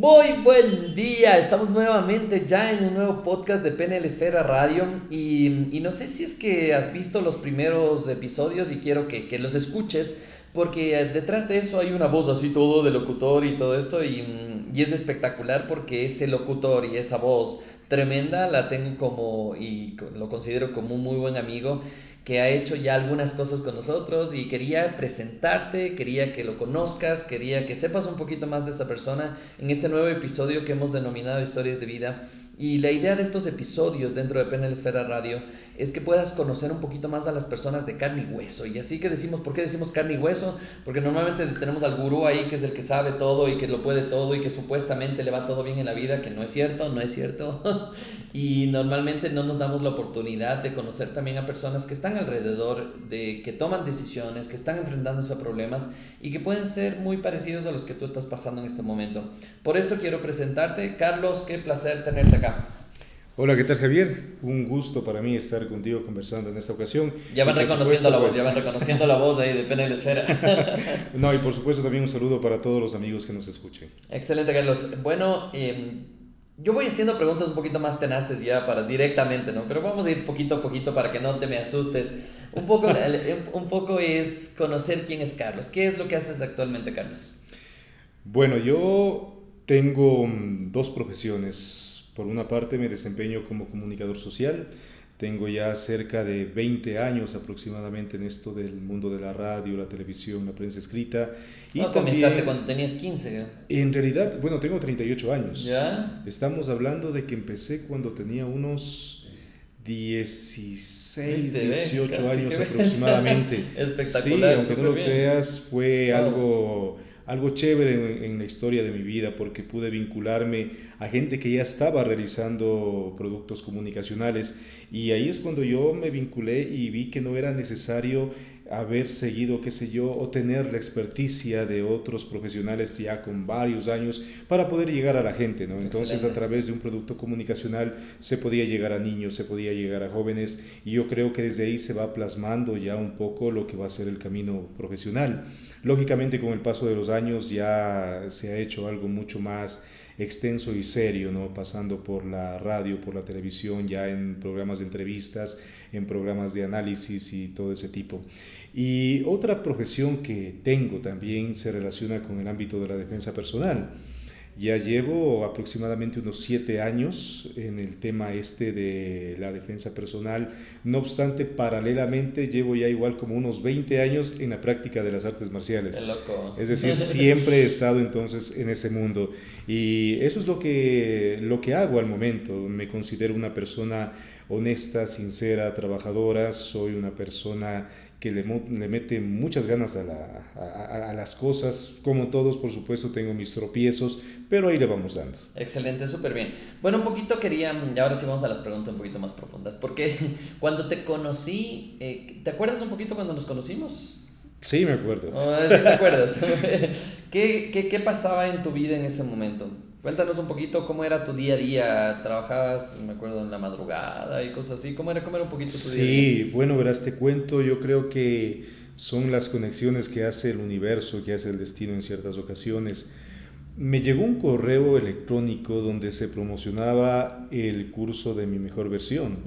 [0.00, 5.78] Muy buen día, estamos nuevamente ya en un nuevo podcast de PNL Esfera Radio y,
[5.82, 9.54] no sé si es que has visto los primeros episodios y quiero que, que, los
[9.54, 10.22] escuches
[10.54, 14.24] porque detrás de eso hay una voz así todo de locutor y todo esto y
[14.74, 20.72] es espectacular porque ese locutor y esa voz tremenda la tengo como y lo considero
[20.72, 21.82] como un muy buen amigo
[22.24, 27.24] que ha hecho ya algunas cosas con nosotros y quería presentarte, quería que lo conozcas,
[27.24, 30.92] quería que sepas un poquito más de esa persona en este nuevo episodio que hemos
[30.92, 32.28] denominado Historias de Vida.
[32.60, 35.40] Y la idea de estos episodios dentro de Penel Esfera Radio
[35.78, 38.66] es que puedas conocer un poquito más a las personas de carne y hueso.
[38.66, 40.58] Y así que decimos, ¿por qué decimos carne y hueso?
[40.84, 43.82] Porque normalmente tenemos al gurú ahí que es el que sabe todo y que lo
[43.82, 46.50] puede todo y que supuestamente le va todo bien en la vida, que no es
[46.50, 47.92] cierto, no es cierto.
[48.34, 53.08] y normalmente no nos damos la oportunidad de conocer también a personas que están alrededor,
[53.08, 55.88] de que toman decisiones, que están enfrentándose a problemas
[56.20, 59.24] y que pueden ser muy parecidos a los que tú estás pasando en este momento.
[59.62, 60.96] Por eso quiero presentarte.
[60.98, 62.49] Carlos, qué placer tenerte acá.
[63.42, 64.34] Hola, ¿qué tal Javier?
[64.42, 67.10] Un gusto para mí estar contigo conversando en esta ocasión.
[67.34, 70.78] Ya van reconociendo la voz, ya van pues, reconociendo la voz ahí de PNL Esfera.
[71.14, 73.90] no, y por supuesto también un saludo para todos los amigos que nos escuchen.
[74.10, 74.90] Excelente, Carlos.
[75.02, 76.04] Bueno, em,
[76.58, 79.64] yo voy haciendo preguntas un poquito más tenaces ya para directamente, ¿no?
[79.66, 82.08] Pero vamos a ir poquito a poquito para que no te me asustes.
[82.52, 82.88] Un poco,
[83.54, 85.68] un poco es conocer quién es Carlos.
[85.68, 87.40] ¿Qué es lo que haces actualmente, Carlos?
[88.24, 94.66] Bueno, yo tengo mm, dos profesiones por una parte me desempeño como comunicador social,
[95.16, 99.88] tengo ya cerca de 20 años aproximadamente en esto del mundo de la radio, la
[99.88, 101.30] televisión, la prensa escrita.
[101.72, 103.46] Y comenzaste cuando tenías 15.
[103.70, 105.64] En realidad, bueno, tengo 38 años.
[105.64, 106.22] ¿Ya?
[106.26, 109.26] Estamos hablando de que empecé cuando tenía unos
[109.82, 113.64] 16, 18 años aproximadamente.
[113.78, 114.60] Espectacular.
[114.60, 116.98] Sí, aunque no lo creas, fue algo
[117.30, 121.62] algo chévere en, la historia de mi vida porque pude vincularme a gente que ya
[121.62, 124.60] estaba realizando productos comunicacionales.
[124.90, 128.32] Y ahí es cuando yo me vinculé y vi que no era necesario
[128.70, 133.88] haber seguido, qué sé yo, o tener la experticia de otros profesionales ya con varios
[133.88, 135.80] años para poder llegar a la gente, ¿no?
[135.80, 140.04] Entonces a través de un producto comunicacional se podía llegar a niños, se podía llegar
[140.04, 143.66] a jóvenes y yo creo que desde ahí se va plasmando ya un poco lo
[143.66, 145.44] que va a ser el camino profesional.
[145.82, 149.84] Lógicamente con el paso de los años ya se ha hecho algo mucho más
[150.22, 151.52] extenso y serio, ¿no?
[151.54, 156.64] pasando por la radio, por la televisión, ya en programas de entrevistas, en programas de
[156.64, 158.22] análisis y todo ese tipo.
[158.74, 163.90] Y otra profesión que tengo también se relaciona con el ámbito de la defensa personal.
[164.60, 170.50] Ya llevo aproximadamente unos siete años en el tema este de la defensa personal.
[170.84, 175.24] No obstante, paralelamente llevo ya igual como unos 20 años en la práctica de las
[175.24, 176.04] artes marciales.
[176.58, 179.30] Es decir, siempre he estado entonces en ese mundo.
[179.66, 182.52] Y eso es lo que, lo que hago al momento.
[182.52, 184.12] Me considero una persona
[184.50, 186.52] honesta, sincera, trabajadora.
[186.52, 187.88] Soy una persona
[188.20, 191.94] que le, le mete muchas ganas a, la, a, las cosas.
[192.02, 195.38] Como todos, por supuesto, tengo mis tropiezos, pero ahí le vamos dando.
[195.56, 196.54] Excelente, súper bien.
[196.82, 199.74] Bueno, un poquito quería, y ahora sí vamos a las preguntas un poquito más profundas,
[199.74, 200.16] porque
[200.60, 204.28] cuando te conocí, eh, ¿te acuerdas un poquito cuando nos conocimos?
[204.60, 205.30] Sí, me acuerdo.
[205.34, 206.36] Oh, sí, te acuerdas.
[207.30, 209.70] ¿Qué, qué, ¿Qué pasaba en tu vida en ese momento?
[210.02, 212.20] Cuéntanos un poquito cómo era tu día a día.
[212.22, 214.94] ¿Trabajabas, me acuerdo, en la madrugada y cosas así?
[214.94, 216.06] ¿Cómo era, cómo era un poquito tu sí, día?
[216.06, 218.64] Sí, bueno, verás, te cuento, yo creo que
[218.96, 223.10] son las conexiones que hace el universo, que hace el destino en ciertas ocasiones.
[223.76, 229.38] Me llegó un correo electrónico donde se promocionaba el curso de mi mejor versión.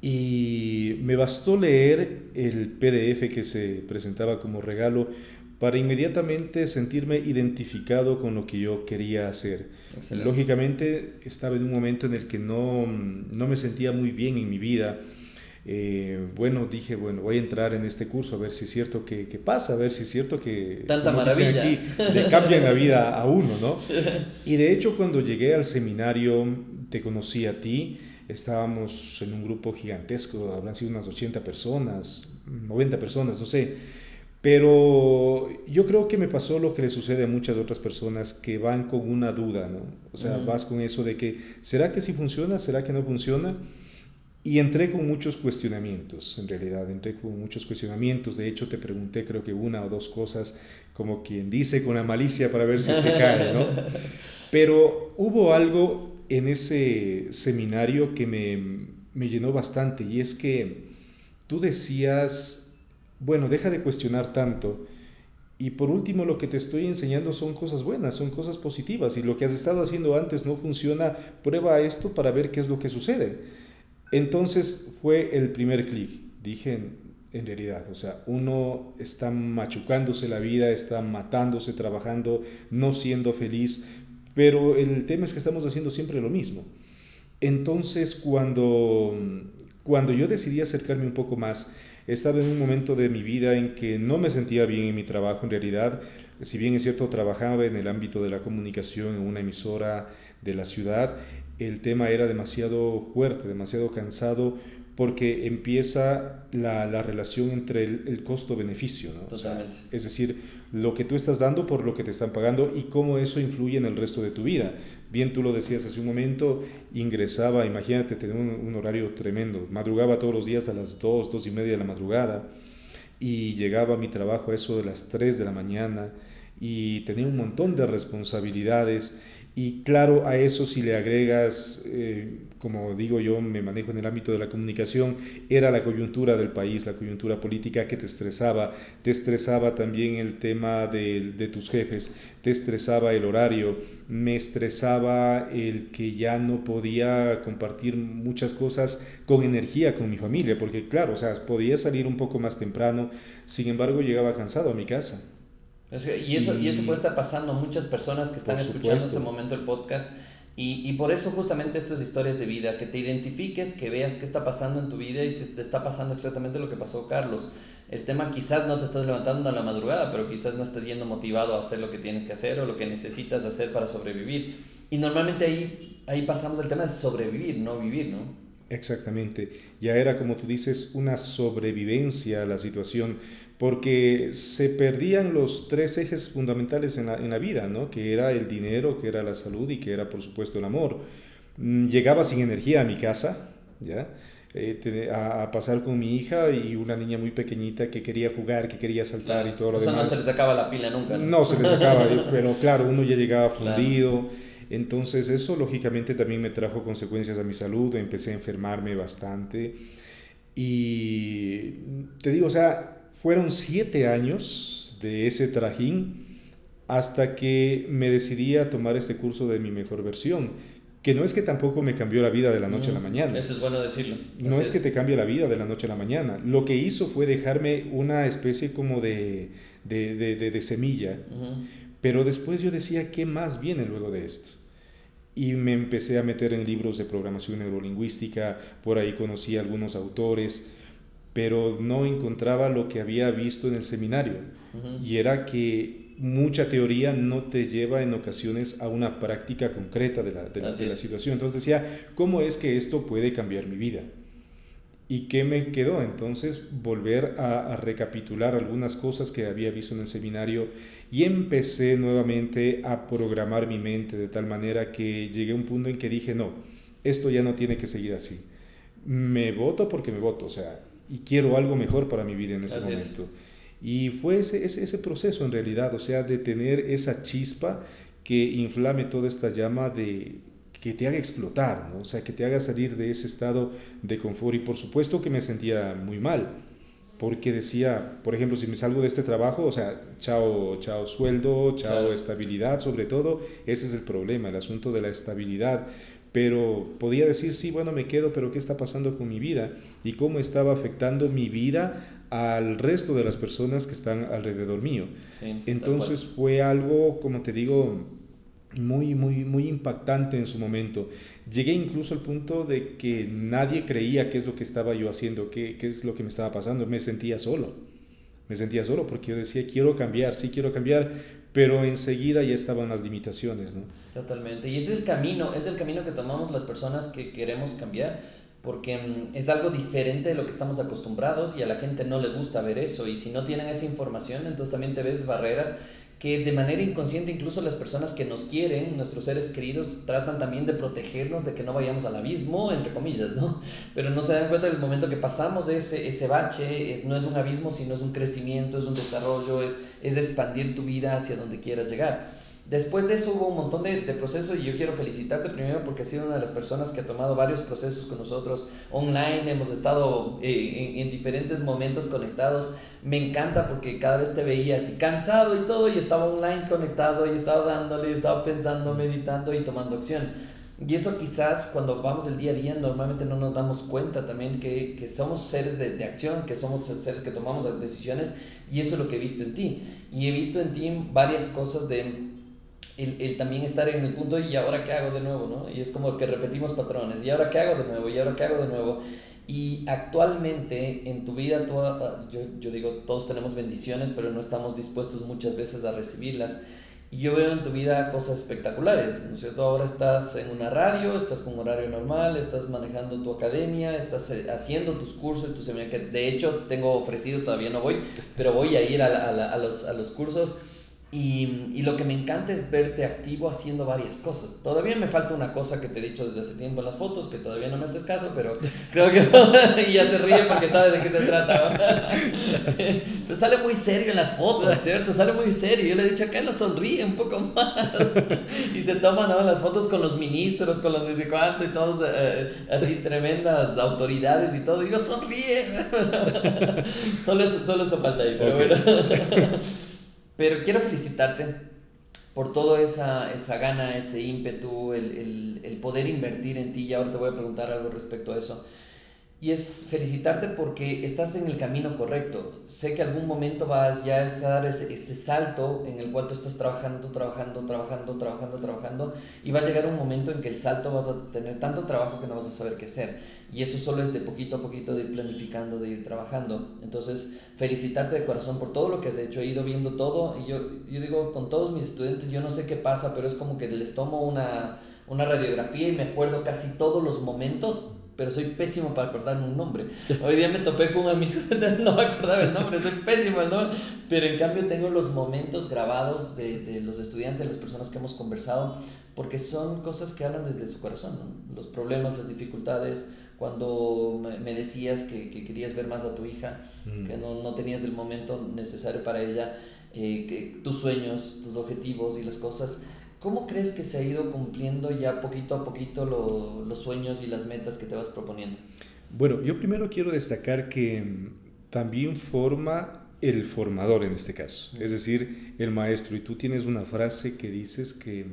[0.00, 5.08] Y me bastó leer el PDF que se presentaba como regalo
[5.58, 9.66] para inmediatamente sentirme identificado con lo que yo quería hacer.
[10.24, 14.48] Lógicamente estaba en un momento en el que no, no me sentía muy bien en
[14.48, 15.00] mi vida.
[15.66, 19.04] Eh, bueno, dije, bueno, voy a entrar en este curso a ver si es cierto
[19.04, 21.60] que, que pasa, a ver si es cierto que Tanta maravilla.
[21.60, 21.78] aquí
[22.14, 23.78] le cambian la vida a uno, ¿no?
[24.46, 26.46] Y de hecho cuando llegué al seminario,
[26.88, 27.98] te conocí a ti,
[28.28, 33.98] estábamos en un grupo gigantesco, habrán sido unas 80 personas, 90 personas, no sé
[34.40, 38.58] pero yo creo que me pasó lo que le sucede a muchas otras personas que
[38.58, 39.80] van con una duda, ¿no?
[40.12, 42.58] O sea, vas con eso de que, ¿será que sí funciona?
[42.58, 43.56] ¿Será que no funciona?
[44.44, 48.36] Y entré con muchos cuestionamientos, en realidad, entré con muchos cuestionamientos.
[48.36, 50.60] De hecho, te pregunté creo que una o dos cosas,
[50.92, 53.66] como quien dice, con la malicia para ver si es que cae, ¿no?
[54.52, 60.88] Pero hubo algo en ese seminario que me, me llenó bastante y es que
[61.48, 62.67] tú decías
[63.20, 64.86] bueno, deja de cuestionar tanto
[65.58, 69.16] Y por último, lo que te estoy enseñando son cosas buenas, son cosas positivas.
[69.16, 72.68] Y lo que has estado haciendo antes no funciona, prueba esto para ver qué es
[72.68, 73.38] lo que sucede.
[74.12, 76.10] Entonces fue el primer clic.
[76.42, 76.78] Dije,
[77.32, 83.88] en realidad, o sea, uno está machucándose la vida, está matándose, trabajando, no siendo feliz,
[84.34, 86.64] pero el tema es que estamos haciendo siempre lo mismo.
[87.40, 89.14] Entonces, cuando,
[89.82, 91.76] cuando yo decidí acercarme un poco más,
[92.08, 95.04] estaba en un momento de mi vida en que no me sentía bien en mi
[95.04, 96.00] trabajo en realidad.
[96.40, 100.08] Si bien es cierto, trabajaba en el ámbito de la comunicación en una emisora
[100.40, 101.16] de la ciudad,
[101.58, 104.56] el tema era demasiado fuerte, demasiado cansado
[104.98, 109.12] porque empieza la, la relación entre el, costo-beneficio.
[109.12, 109.28] ¿no?
[109.92, 110.42] es decir,
[110.72, 113.76] lo que tú estás dando por lo que te están pagando y cómo eso influye
[113.76, 114.74] en el resto de tu vida.
[115.12, 120.34] Bien, tú lo decías hace un momento, ingresaba, imagínate, tener un, horario tremendo, madrugaba todos
[120.34, 122.48] los días a las 2, 2 y media de la madrugada
[123.20, 126.12] y llegaba a mi trabajo a eso de las 3 de la mañana
[126.58, 129.22] y tenía un montón de responsabilidades
[129.60, 134.06] y claro, a eso si le agregas, eh, como digo yo, me manejo en el
[134.06, 135.16] ámbito de la comunicación,
[135.48, 138.72] era la coyuntura del país, la coyuntura política que te estresaba,
[139.02, 143.76] te estresaba también el tema de, de tus jefes, te estresaba el horario,
[144.06, 150.56] me estresaba el que ya no podía compartir muchas cosas con energía con mi familia,
[150.56, 153.10] porque claro, o sea, podía salir un poco más temprano,
[153.44, 155.20] sin embargo llegaba cansado a mi casa.
[155.90, 159.18] Y eso, y, eso puede estar pasando a muchas personas que están escuchando en este
[159.18, 160.18] momento el podcast.
[160.54, 164.14] Y, y, por eso justamente esto es historias de vida, que te identifiques, que veas
[164.14, 167.08] qué está pasando en tu vida y si te está pasando exactamente lo que pasó
[167.08, 167.48] Carlos.
[167.90, 171.06] El tema quizás no te estás levantando a la madrugada, pero quizás no estés yendo
[171.06, 174.58] motivado a hacer lo que tienes que hacer o lo que necesitas hacer para sobrevivir.
[174.90, 178.47] Y normalmente ahí, ahí pasamos el tema de sobrevivir, no vivir, ¿no?
[178.70, 179.50] Exactamente.
[179.80, 183.16] Ya era, como tú dices, una sobrevivencia a la situación,
[183.58, 187.90] porque se perdían los tres ejes fundamentales en la, en la vida, ¿no?
[187.90, 191.00] que era el dinero, que era la salud y que era por supuesto el amor.
[191.56, 193.50] Mm, llegaba sin energía a mi casa,
[193.80, 194.08] ¿ya?
[194.54, 198.78] Eh, a, pasar con mi hija y una niña muy pequeñita que quería jugar, que
[198.78, 200.04] quería saltar y todo lo demás.
[200.04, 201.18] no se les acaba la pila nunca.
[201.18, 204.28] No, se les acaba, pero claro, uno ya llegaba fundido.
[204.70, 209.74] Entonces eso lógicamente también me trajo consecuencias a mi salud, empecé a enfermarme bastante.
[210.54, 211.70] Y
[212.22, 216.26] te digo, o sea, fueron siete años de ese trajín
[216.88, 220.52] hasta que me decidí a tomar este curso de mi mejor versión,
[221.02, 223.02] que no es que tampoco me cambió la vida de la noche a la mm,
[223.02, 223.38] mañana.
[223.38, 224.16] Eso es bueno decirlo.
[224.40, 226.38] no es, que te cambie la vida de la noche a la mañana.
[226.44, 229.50] Lo que hizo fue dejarme una especie como de,
[229.84, 231.18] de, de, semilla.
[232.00, 234.57] Pero después yo decía, ¿qué más viene luego de esto?
[235.38, 239.94] Y me empecé a meter en libros de programación neurolingüística, por ahí conocí a algunos
[239.94, 240.72] autores,
[241.32, 244.34] pero no encontraba lo que había visto en el seminario.
[245.00, 250.32] Y era que mucha teoría no te lleva en ocasiones a una práctica concreta de
[250.32, 251.34] la, de la, situación.
[251.34, 251.86] Entonces decía,
[252.16, 254.02] ¿cómo es que esto puede cambiar mi vida?
[255.08, 256.02] ¿Y qué me quedó?
[256.02, 260.68] Entonces volver a, a, recapitular algunas cosas que había visto en el seminario
[261.10, 265.88] y empecé nuevamente a programar mi mente de tal manera que llegué a un punto
[265.88, 266.52] en que dije, no,
[267.04, 268.42] esto ya no tiene que seguir así.
[269.06, 272.64] Me voto porque me voto, o sea, y quiero algo mejor para mi vida en
[272.64, 273.28] ese momento.
[273.80, 277.84] Y fue ese, ese, ese, proceso en realidad, o sea, de tener esa chispa
[278.24, 280.36] que inflame toda esta llama de
[280.80, 282.00] que te haga explotar, ¿no?
[282.00, 284.54] o sea, que te haga salir de ese estado de confort.
[284.54, 286.48] Y por supuesto que me sentía muy mal,
[287.18, 291.74] porque decía, por ejemplo, si me salgo de este trabajo, o sea, chao, chao sueldo,
[291.76, 295.88] chao estabilidad, sobre todo, ese es el problema, el asunto de la estabilidad
[296.32, 299.72] pero podía decir, sí, bueno, me quedo, pero ¿qué está pasando con mi vida?
[300.04, 305.06] Y cómo estaba afectando mi vida al resto de las personas que están alrededor mío.
[305.66, 308.06] Entonces fue algo, como te digo,
[308.76, 311.08] muy, muy, muy impactante en su momento.
[311.50, 315.50] Llegué incluso al punto de que nadie creía qué es lo que estaba yo haciendo,
[315.50, 316.86] qué, qué es lo que me estaba pasando.
[316.86, 317.74] Me sentía solo.
[318.48, 321.12] Me sentía solo porque yo decía, quiero cambiar, sí quiero cambiar,
[321.52, 323.82] pero enseguida ya estaban las limitaciones, ¿no?
[324.14, 324.68] Totalmente.
[324.68, 328.20] Y es el camino, es el camino que tomamos las personas que queremos cambiar,
[328.62, 332.20] porque mm, es algo diferente de lo que estamos acostumbrados y a la gente no
[332.20, 333.06] le gusta ver eso.
[333.06, 335.76] Y si no tienen esa información, entonces también te ves barreras
[336.18, 340.66] que de manera inconsciente incluso las personas que nos quieren, nuestros seres queridos, tratan también
[340.66, 343.62] de protegernos de que no vayamos al abismo, entre comillas, ¿no?
[343.94, 347.24] Pero no se dan cuenta del momento que pasamos ese, ese bache, es, no es
[347.24, 351.36] un abismo, sino es un crecimiento, es un desarrollo, es, es expandir tu vida hacia
[351.36, 352.47] donde quieras llegar.
[352.68, 356.02] Después de eso hubo un montón de, de procesos y yo quiero felicitarte primero porque
[356.02, 359.70] has sido una de las personas que ha tomado varios procesos con nosotros online, hemos
[359.70, 362.74] estado eh, en, en, diferentes momentos conectados.
[363.02, 367.24] Me encanta porque cada vez te veía así cansado y todo y estaba online conectado
[367.32, 370.24] y estaba dándole, estaba pensando, meditando y tomando acción.
[370.86, 374.60] Y eso quizás cuando vamos el día a día normalmente no nos damos cuenta también
[374.60, 378.36] que, que somos seres de, de acción, que somos seres que tomamos decisiones
[378.70, 379.82] y eso es lo que he visto en ti.
[380.12, 382.27] Y he visto en ti varias cosas de
[382.98, 385.70] el, el, también estar en el punto y ahora qué hago de nuevo, ¿no?
[385.70, 388.44] Y es como que repetimos patrones, y ahora qué hago de nuevo, y ahora qué
[388.44, 389.02] hago de nuevo.
[389.46, 394.40] Y actualmente en tu vida, tú, ah, yo, yo digo, todos tenemos bendiciones, pero no
[394.40, 396.64] estamos dispuestos muchas veces a recibirlas.
[397.10, 399.62] Y yo veo en tu vida cosas espectaculares, ¿no es cierto?
[399.62, 404.50] Ahora estás en una radio, estás con horario normal, estás manejando tu academia, estás eh,
[404.52, 408.02] haciendo tus cursos, tu seminario, que de hecho tengo ofrecido, todavía no voy,
[408.36, 410.56] pero voy a ir a, a, a, los, a los cursos
[411.10, 414.56] y, y, lo que me encanta es verte activo haciendo varias cosas.
[414.62, 417.28] Todavía me falta una cosa que te he dicho desde hace tiempo en las fotos,
[417.28, 418.52] que todavía no me haces caso, pero
[418.92, 419.20] creo que
[419.88, 421.78] y ya se ríe porque sabe de qué se trata.
[423.28, 425.12] Pero sale muy serio en las fotos, ¿cierto?
[425.12, 425.86] Sale muy serio.
[425.86, 427.90] Yo le he dicho acá, la sonríe un poco más.
[428.74, 429.42] Y se toman ¿no?
[429.42, 434.54] las fotos con los ministros, con los desde cuánto y todos eh, así tremendas autoridades
[434.54, 434.82] y todo.
[434.82, 435.66] Y yo sonríe.
[437.22, 438.68] Solo eso, solo eso falta ahí, pero okay.
[438.68, 439.58] bueno.
[440.38, 441.56] Pero quiero felicitarte
[442.32, 446.84] por toda esa, esa gana, ese ímpetu, el, el, el, poder invertir en ti.
[446.84, 448.64] Y ahora te voy a preguntar algo respecto a eso.
[449.40, 452.62] Y es felicitarte porque estás en el camino correcto.
[452.68, 456.34] Sé que algún momento vas ya a estar ese, ese salto en el cual tú
[456.34, 459.14] estás trabajando, trabajando, trabajando, trabajando, trabajando.
[459.42, 462.20] Y va a llegar un momento en que el salto vas a tener tanto trabajo
[462.20, 463.37] que no vas a saber qué hacer.
[463.52, 466.76] Y eso solo es de poquito a poquito de ir planificando, de ir trabajando.
[466.82, 469.40] Entonces, felicitarte de corazón por todo lo que has hecho.
[469.40, 470.58] He ido viendo todo y yo,
[470.90, 473.68] yo digo, con todos mis estudiantes, yo no sé qué pasa, pero es como que
[473.68, 478.94] les tomo una, una radiografía y me acuerdo casi todos los momentos pero soy pésimo
[478.94, 479.86] para acordarme un nombre.
[480.24, 481.40] Hoy día me topé con un amigo,
[481.78, 483.78] no me acordaba el nombre, soy pésimo el nombre,
[484.08, 487.98] pero en cambio tengo los momentos grabados de, de los estudiantes, de las personas que
[487.98, 488.78] hemos conversado,
[489.14, 491.54] porque son cosas que hablan desde su corazón, ¿no?
[491.54, 496.60] los problemas, las dificultades, cuando me decías que, que, querías ver más a tu hija,
[496.84, 497.06] mm.
[497.06, 499.58] que no, no, tenías el momento necesario para ella,
[499.94, 502.84] eh, que tus sueños, tus objetivos y las cosas
[503.20, 507.26] ¿Cómo crees que se ha ido cumpliendo ya poquito a poquito lo, los sueños y
[507.26, 508.58] las metas que te vas proponiendo?
[509.10, 511.30] Bueno, yo primero quiero destacar que
[511.70, 516.16] también forma el formador en este caso, es decir, el maestro.
[516.16, 518.26] Y tú tienes una frase que dices que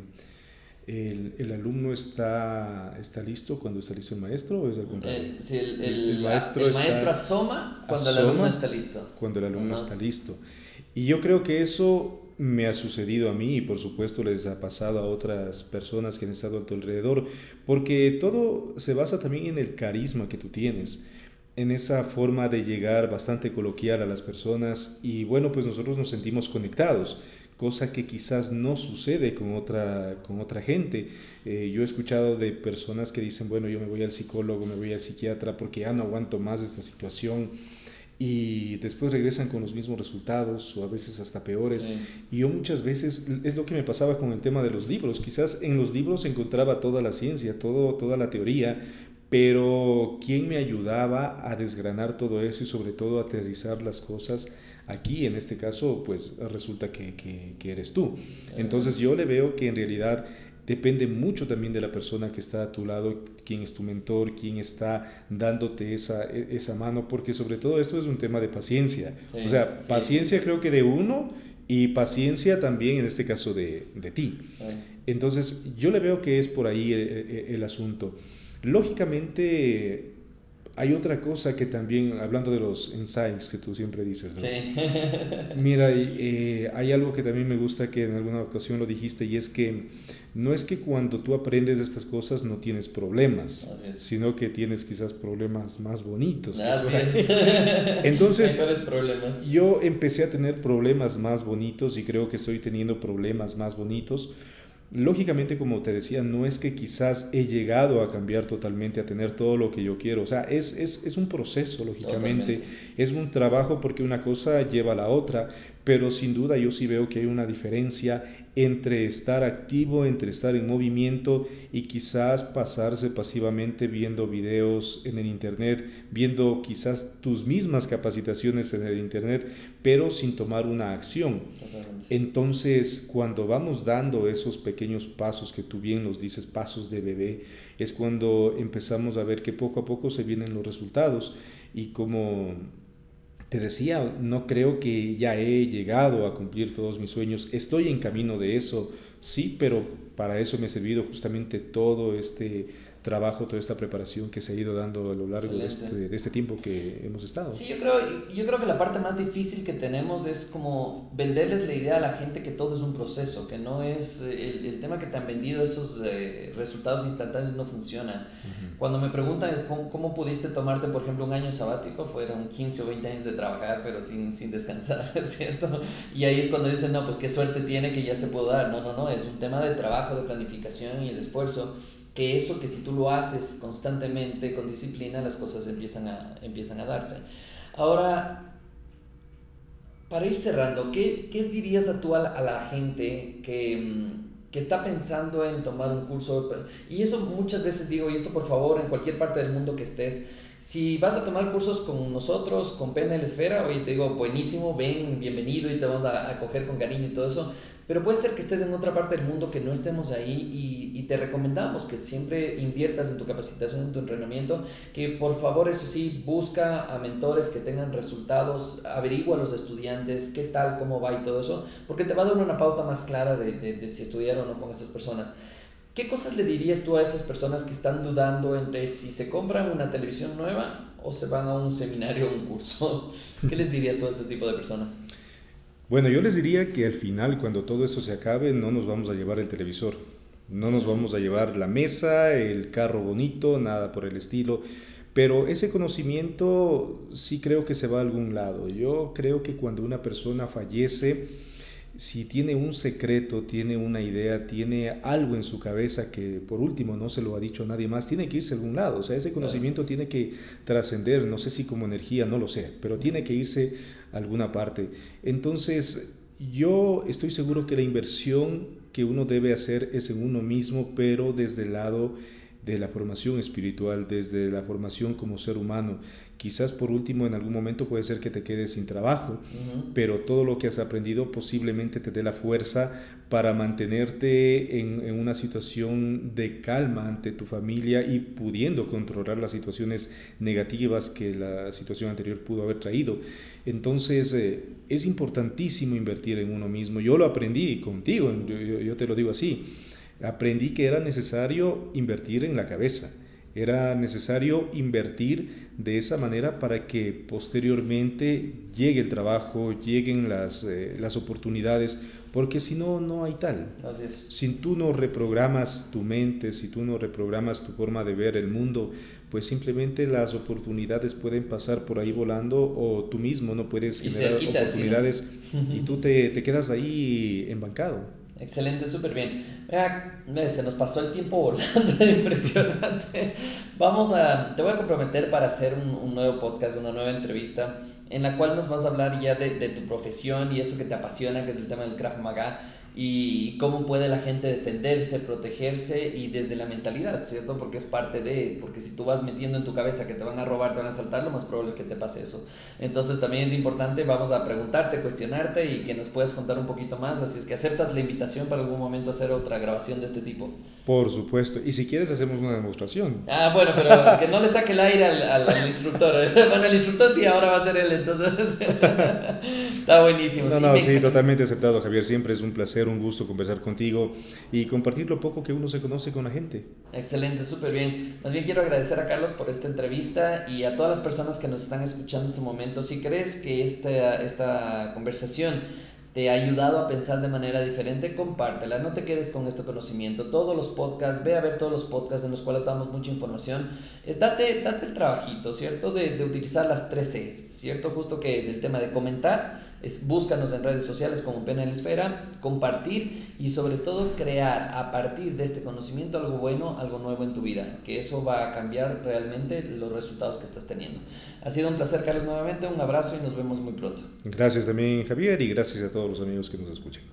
[0.87, 5.19] el, el alumno está, está listo cuando está listo el maestro o es al contrario?
[5.19, 9.09] El, sí, el, el maestro, el maestro asoma cuando asoma el alumno está listo.
[9.19, 9.81] Cuando el alumno uh -huh.
[9.83, 10.37] está listo.
[10.93, 14.59] Y yo creo que eso me ha sucedido a mí y por supuesto les ha
[14.59, 17.25] pasado a otras personas que han estado a tu alrededor,
[17.65, 21.07] porque todo se basa también en el carisma que tú tienes,
[21.55, 26.09] en esa forma de llegar bastante coloquial a las personas y bueno, pues nosotros nos
[26.09, 27.21] sentimos conectados,
[27.57, 31.07] cosa que quizás no sucede con otra, con otra gente.
[31.45, 34.75] Eh, yo he escuchado de personas que dicen, bueno, yo me voy al psicólogo, me
[34.75, 37.51] voy al psiquiatra porque ya no aguanto más esta situación
[38.17, 41.83] y después regresan con los mismos resultados o a veces hasta peores.
[41.83, 41.97] Sí.
[42.31, 45.19] Y yo muchas veces, es lo que me pasaba con el tema de los libros,
[45.19, 48.81] quizás en los libros encontraba toda la ciencia, todo, toda la teoría,
[49.29, 54.55] pero ¿quién me ayudaba a desgranar todo eso y sobre todo a aterrizar las cosas?
[54.87, 58.17] Aquí, en este caso, pues resulta que, que, que eres tú.
[58.55, 60.25] Entonces yo le veo que en realidad
[60.67, 64.35] depende mucho también de la persona que está a tu lado, quién es tu mentor,
[64.35, 69.15] quién está dándote esa, esa mano, porque sobre todo esto es un tema de paciencia.
[69.31, 71.33] Sí, o sea, paciencia creo que de uno
[71.67, 74.39] y paciencia también en este caso de, de ti.
[74.57, 74.63] Sí.
[75.07, 78.17] Entonces, yo le veo que es por ahí el, el, el asunto.
[78.63, 80.14] Lógicamente,
[80.77, 84.41] hay otra cosa que también, hablando de los ensayos que tú siempre dices, ¿no?
[84.41, 84.75] sí.
[85.55, 89.37] mira, eh, hay algo que también me gusta que en alguna ocasión lo dijiste y
[89.37, 89.89] es que
[90.33, 95.13] no es que cuando tú aprendes estas cosas no tienes problemas, sino que tienes quizás
[95.13, 96.59] problemas más bonitos.
[98.03, 98.59] Entonces,
[99.49, 104.35] yo empecé a tener problemas más bonitos y creo que estoy teniendo problemas más bonitos
[104.91, 109.31] Lógicamente, como te decía, no es que quizás he llegado a cambiar totalmente, a tener
[109.31, 110.21] todo lo que yo quiero.
[110.21, 112.57] O sea, es, es, es un proceso, lógicamente.
[112.57, 112.93] Totalmente.
[112.95, 115.49] Es un trabajo porque una cosa lleva a la otra.
[115.85, 118.23] Pero sin duda yo sí veo que hay una diferencia
[118.55, 125.27] entre estar activo, entre estar en movimiento y quizás pasarse pasivamente viendo videos en el
[125.27, 129.45] Internet, viendo quizás tus mismas capacitaciones en el Internet,
[129.81, 131.41] pero sin tomar una acción.
[132.09, 137.43] Entonces, cuando vamos dando esos pequeños pasos que tú bien nos dices, pasos de bebé,
[137.77, 141.35] es cuando empezamos a ver que poco a poco se vienen los resultados
[141.73, 142.55] y como
[143.55, 147.53] te decía, no creo que ya he llegado a cumplir todos mis sueños.
[147.53, 149.81] Estoy en camino de eso, sí, pero
[150.17, 152.67] para eso me ha servido justamente todo este
[153.05, 156.15] trabajo, toda esta preparación que se ha ido dando a lo largo de este, de
[156.15, 157.53] este, tiempo que hemos estado.
[157.53, 161.67] Sí, yo creo, yo creo que la parte más difícil que tenemos es como venderles
[161.67, 164.81] la idea a la gente que todo es un proceso, que no es el, el
[164.81, 168.27] tema que te han vendido, esos eh, resultados instantáneos no funciona.
[168.79, 172.87] Cuando me preguntan ¿cómo, ¿cómo, pudiste tomarte, por ejemplo, un año sabático, fueron 15 o
[172.87, 175.79] 20 años de trabajar, pero sin, sin descansar, ¿cierto?
[176.13, 178.71] Y ahí es cuando dicen, no, pues qué suerte tiene que ya se pudo dar.
[178.71, 181.75] No, no, no, es un tema de trabajo, de planificación y el esfuerzo
[182.15, 186.79] que eso que si tú lo haces constantemente, con disciplina, las cosas empiezan a, empiezan
[186.79, 187.17] a darse.
[187.75, 188.53] Ahora,
[190.09, 194.81] para ir cerrando, ¿qué, qué dirías a tú a la, gente que, mm, que, está
[194.81, 196.49] pensando en tomar un curso?
[196.89, 199.83] Y eso muchas veces digo, y esto por favor, en cualquier parte del mundo que
[199.83, 200.29] estés,
[200.65, 205.19] si vas a tomar cursos con nosotros, con PNL Esfera, oye, te digo, buenísimo, ven,
[205.19, 207.53] bienvenido y te vamos a acoger con cariño y todo eso,
[207.87, 210.99] pero puede ser que estés en otra parte del mundo que no estemos ahí y,
[210.99, 215.69] y, te recomendamos que siempre inviertas en tu capacitación, en tu entrenamiento, que por favor,
[215.69, 220.99] eso sí, busca a mentores que tengan resultados, averigua a los estudiantes qué tal, cómo
[220.99, 223.73] va y todo eso, porque te va a dar una pauta más clara de, de,
[223.73, 225.35] de si estudiar o no con estas personas.
[225.95, 229.71] ¿Qué cosas le dirías tú a esas personas que están dudando entre si se compran
[229.71, 233.13] una televisión nueva o se van a un seminario o un curso?
[233.49, 235.03] ¿Qué les dirías tú a ese tipo de personas?
[235.87, 239.07] Bueno, yo les diría que al final, cuando todo eso se acabe, no nos vamos
[239.07, 239.95] a llevar el televisor,
[240.49, 244.61] no nos vamos a llevar la mesa, el carro bonito, nada por el estilo.
[245.13, 248.67] Pero ese conocimiento sí creo que se va a algún lado.
[248.67, 251.44] Yo creo que cuando una persona fallece,
[251.97, 256.97] si tiene un secreto, tiene una idea, tiene algo en su cabeza que por último
[256.97, 258.99] no se lo ha dicho nadie más, tiene que irse a algún lado.
[258.99, 260.33] O sea, ese conocimiento tiene que
[260.63, 263.77] trascender, no sé si como energía, no lo sé, pero tiene que irse
[264.11, 264.89] a alguna parte.
[265.23, 266.19] Entonces,
[266.51, 271.33] yo estoy seguro que la inversión que uno debe hacer es en uno mismo, pero
[271.33, 272.15] desde el lado
[272.65, 275.99] de la formación espiritual, desde la formación como ser humano.
[276.37, 279.39] Quizás por último en algún momento puede ser que te quedes sin trabajo,
[279.93, 282.91] pero todo lo que has aprendido posiblemente te dé la fuerza
[283.29, 289.51] para mantenerte en, en, una situación de calma ante tu familia y pudiendo controlar las
[289.51, 293.17] situaciones negativas que la situación anterior pudo haber traído.
[293.65, 296.99] Entonces eh, es importantísimo invertir en uno mismo.
[296.99, 299.63] Yo lo aprendí contigo, yo, yo, yo te lo digo así
[300.21, 303.11] aprendí que era necesario invertir en la cabeza.
[303.55, 310.97] Era necesario invertir de esa manera para que posteriormente llegue el trabajo, lleguen las, eh,
[310.99, 311.99] las oportunidades,
[312.33, 313.69] porque si no, no hay tal.
[314.09, 318.49] Si tú no reprogramas tu mente, si tú no reprogramas tu forma de ver el
[318.49, 318.91] mundo,
[319.29, 324.33] pues simplemente las oportunidades pueden pasar por ahí volando o tú mismo no puedes generar
[324.35, 325.31] oportunidades
[325.73, 328.24] y tú te, te quedas ahí embancado.
[328.39, 329.65] Excelente, súper bien.
[329.67, 333.33] Mira, se nos pasó el tiempo volando, impresionante.
[333.77, 337.77] Vamos a, te voy a comprometer para hacer un, un, nuevo podcast, una nueva entrevista,
[338.09, 340.83] en la cual nos vas a hablar ya de, de tu profesión y eso que
[340.83, 342.59] te apasiona, que es el tema del Krav Maga
[342.97, 347.57] y cómo puede la gente defenderse, protegerse y desde la mentalidad, ¿cierto?
[347.57, 350.39] Porque es parte de, porque si tú vas metiendo en tu cabeza que te van
[350.39, 352.47] a robar, te van a asaltar, lo más probable es que te pase eso.
[352.79, 356.97] Entonces también es importante, vamos a preguntarte, cuestionarte y que nos puedas contar un poquito
[356.97, 360.21] más, así es que aceptas la invitación para algún momento hacer otra grabación de este
[360.21, 360.51] tipo.
[360.85, 363.23] Por supuesto, y si quieres hacemos una demostración.
[363.27, 366.13] Ah, bueno, pero que no le saque el aire al, al, instructor.
[366.33, 368.29] bueno, el instructor sí, ahora va a ser él, entonces
[369.79, 370.47] está buenísimo.
[370.47, 374.13] No, sí, no, sí, totalmente aceptado, Javier, siempre es un placer un gusto conversar contigo
[374.51, 376.65] y compartir lo poco que uno se conoce con la gente.
[376.93, 378.19] Excelente, súper bien.
[378.23, 381.47] Más bien quiero agradecer a Carlos por esta entrevista y a todas las personas que
[381.47, 382.83] nos están escuchando en este momento.
[382.83, 385.61] Si crees que esta, esta conversación
[386.15, 390.29] te ha ayudado a pensar de manera diferente, compártela, no te quedes con este conocimiento.
[390.29, 393.69] Todos los podcasts, ve a ver todos los podcasts en los cuales damos mucha información.
[394.17, 395.91] Date, date el trabajito, ¿cierto?
[395.91, 397.89] De, de utilizar las 3 C, ¿cierto?
[397.89, 401.67] Justo que es el tema de comentar, Es, búscanos en redes sociales como Pena de
[401.67, 406.99] la Esfera, compartir y sobre todo crear a partir de este conocimiento algo bueno, algo
[406.99, 410.99] nuevo en tu vida, que eso va a cambiar realmente los resultados que estás teniendo.
[411.43, 414.01] Ha sido un placer, Carlos, nuevamente, un abrazo y nos vemos muy pronto.
[414.23, 417.03] Gracias también, Javier, y gracias a todos los amigos que nos escuchan.